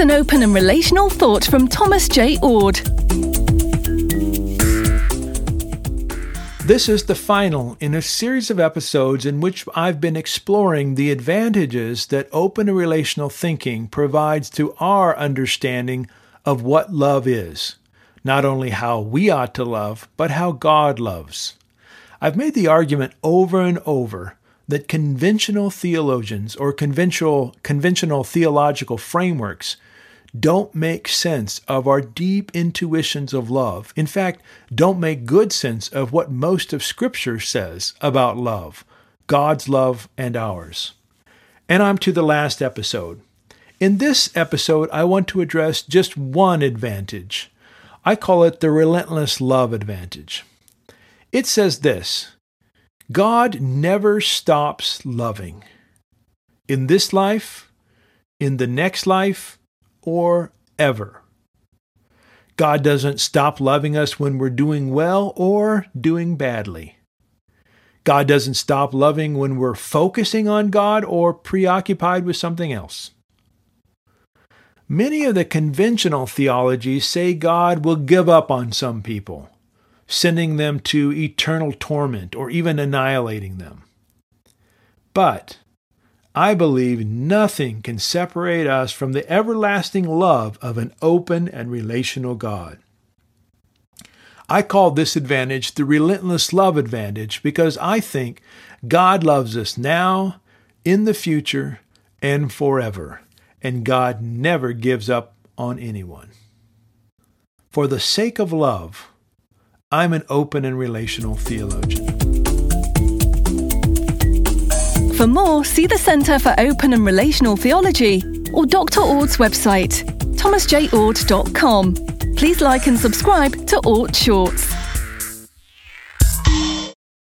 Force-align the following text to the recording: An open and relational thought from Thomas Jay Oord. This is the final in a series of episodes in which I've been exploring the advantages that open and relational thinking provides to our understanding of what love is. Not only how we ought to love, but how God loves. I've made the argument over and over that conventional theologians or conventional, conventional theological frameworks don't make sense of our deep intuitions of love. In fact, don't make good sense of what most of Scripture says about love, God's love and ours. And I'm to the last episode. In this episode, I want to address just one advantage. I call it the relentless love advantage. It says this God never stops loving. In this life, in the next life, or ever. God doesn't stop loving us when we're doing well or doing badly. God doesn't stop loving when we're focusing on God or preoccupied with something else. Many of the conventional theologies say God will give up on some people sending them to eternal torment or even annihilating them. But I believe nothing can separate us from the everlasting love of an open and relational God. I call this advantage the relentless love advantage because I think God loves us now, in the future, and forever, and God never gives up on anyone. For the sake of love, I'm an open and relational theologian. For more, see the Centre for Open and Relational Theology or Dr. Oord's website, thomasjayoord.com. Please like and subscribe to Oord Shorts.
An 0.00 0.12
open 0.12 0.44
and 0.44 0.54
relational 0.54 1.10
thought 1.10 1.44
from 1.44 1.66
Thomas 1.66 2.08
Jay 2.08 2.36
Oord. 2.36 2.76
This 6.64 6.88
is 6.88 7.06
the 7.06 7.16
final 7.16 7.76
in 7.80 7.96
a 7.96 8.02
series 8.02 8.48
of 8.48 8.60
episodes 8.60 9.26
in 9.26 9.40
which 9.40 9.66
I've 9.74 10.00
been 10.00 10.14
exploring 10.14 10.94
the 10.94 11.10
advantages 11.10 12.06
that 12.06 12.28
open 12.30 12.68
and 12.68 12.78
relational 12.78 13.28
thinking 13.28 13.88
provides 13.88 14.48
to 14.50 14.72
our 14.78 15.18
understanding 15.18 16.08
of 16.44 16.62
what 16.62 16.92
love 16.92 17.26
is. 17.26 17.74
Not 18.22 18.44
only 18.44 18.70
how 18.70 19.00
we 19.00 19.30
ought 19.30 19.52
to 19.54 19.64
love, 19.64 20.06
but 20.16 20.30
how 20.30 20.52
God 20.52 21.00
loves. 21.00 21.56
I've 22.20 22.36
made 22.36 22.54
the 22.54 22.68
argument 22.68 23.14
over 23.24 23.60
and 23.60 23.80
over 23.84 24.36
that 24.68 24.86
conventional 24.86 25.70
theologians 25.70 26.54
or 26.54 26.72
conventional, 26.72 27.56
conventional 27.64 28.22
theological 28.22 28.96
frameworks 28.96 29.76
don't 30.38 30.74
make 30.74 31.08
sense 31.08 31.60
of 31.68 31.88
our 31.88 32.00
deep 32.00 32.50
intuitions 32.54 33.32
of 33.32 33.50
love. 33.50 33.92
In 33.96 34.06
fact, 34.06 34.42
don't 34.74 35.00
make 35.00 35.24
good 35.24 35.52
sense 35.52 35.88
of 35.88 36.12
what 36.12 36.30
most 36.30 36.72
of 36.72 36.82
Scripture 36.82 37.40
says 37.40 37.94
about 38.00 38.36
love, 38.36 38.84
God's 39.26 39.68
love 39.68 40.08
and 40.18 40.36
ours. 40.36 40.92
And 41.68 41.82
I'm 41.82 41.98
to 41.98 42.12
the 42.12 42.22
last 42.22 42.60
episode. 42.60 43.20
In 43.80 43.98
this 43.98 44.34
episode, 44.36 44.90
I 44.90 45.04
want 45.04 45.28
to 45.28 45.40
address 45.40 45.82
just 45.82 46.16
one 46.16 46.62
advantage. 46.62 47.50
I 48.04 48.16
call 48.16 48.44
it 48.44 48.60
the 48.60 48.70
relentless 48.70 49.40
love 49.40 49.72
advantage. 49.72 50.44
It 51.30 51.46
says 51.46 51.80
this 51.80 52.32
God 53.10 53.60
never 53.60 54.20
stops 54.20 55.04
loving. 55.06 55.64
In 56.66 56.86
this 56.86 57.12
life, 57.12 57.72
in 58.38 58.58
the 58.58 58.66
next 58.66 59.06
life, 59.06 59.57
or 60.08 60.52
ever. 60.78 61.22
God 62.56 62.82
doesn't 62.82 63.20
stop 63.20 63.60
loving 63.60 63.96
us 63.96 64.18
when 64.18 64.38
we're 64.38 64.50
doing 64.50 64.92
well 64.92 65.32
or 65.36 65.86
doing 65.98 66.36
badly. 66.36 66.96
God 68.04 68.26
doesn't 68.26 68.54
stop 68.54 68.94
loving 68.94 69.36
when 69.36 69.58
we're 69.58 69.74
focusing 69.74 70.48
on 70.48 70.70
God 70.70 71.04
or 71.04 71.34
preoccupied 71.34 72.24
with 72.24 72.36
something 72.36 72.72
else. 72.72 73.10
Many 74.88 75.24
of 75.26 75.34
the 75.34 75.44
conventional 75.44 76.26
theologies 76.26 77.04
say 77.04 77.34
God 77.34 77.84
will 77.84 77.96
give 77.96 78.28
up 78.28 78.50
on 78.50 78.72
some 78.72 79.02
people 79.02 79.50
sending 80.08 80.56
them 80.56 80.80
to 80.80 81.12
eternal 81.12 81.72
torment 81.72 82.34
or 82.34 82.48
even 82.48 82.78
annihilating 82.78 83.58
them. 83.58 83.82
But 85.12 85.58
I 86.38 86.54
believe 86.54 87.04
nothing 87.04 87.82
can 87.82 87.98
separate 87.98 88.68
us 88.68 88.92
from 88.92 89.10
the 89.10 89.28
everlasting 89.28 90.08
love 90.08 90.56
of 90.62 90.78
an 90.78 90.94
open 91.02 91.48
and 91.48 91.68
relational 91.68 92.36
God. 92.36 92.78
I 94.48 94.62
call 94.62 94.92
this 94.92 95.16
advantage 95.16 95.72
the 95.72 95.84
relentless 95.84 96.52
love 96.52 96.76
advantage 96.76 97.42
because 97.42 97.76
I 97.78 97.98
think 97.98 98.40
God 98.86 99.24
loves 99.24 99.56
us 99.56 99.76
now, 99.76 100.40
in 100.84 101.06
the 101.06 101.12
future, 101.12 101.80
and 102.22 102.52
forever, 102.52 103.22
and 103.60 103.84
God 103.84 104.22
never 104.22 104.72
gives 104.72 105.10
up 105.10 105.34
on 105.58 105.80
anyone. 105.80 106.30
For 107.68 107.88
the 107.88 107.98
sake 107.98 108.38
of 108.38 108.52
love, 108.52 109.08
I'm 109.90 110.12
an 110.12 110.22
open 110.28 110.64
and 110.64 110.78
relational 110.78 111.34
theologian. 111.34 112.17
For 115.18 115.26
more, 115.26 115.64
see 115.64 115.88
the 115.88 115.98
Centre 115.98 116.38
for 116.38 116.54
Open 116.58 116.92
and 116.92 117.04
Relational 117.04 117.56
Theology 117.56 118.22
or 118.52 118.64
Dr. 118.64 119.00
Oord's 119.00 119.38
website, 119.38 120.04
thomasjayoord.com. 120.36 121.94
Please 122.36 122.60
like 122.60 122.86
and 122.86 122.96
subscribe 122.96 123.66
to 123.66 123.80
Oord 123.84 124.14
Shorts. 124.14 124.72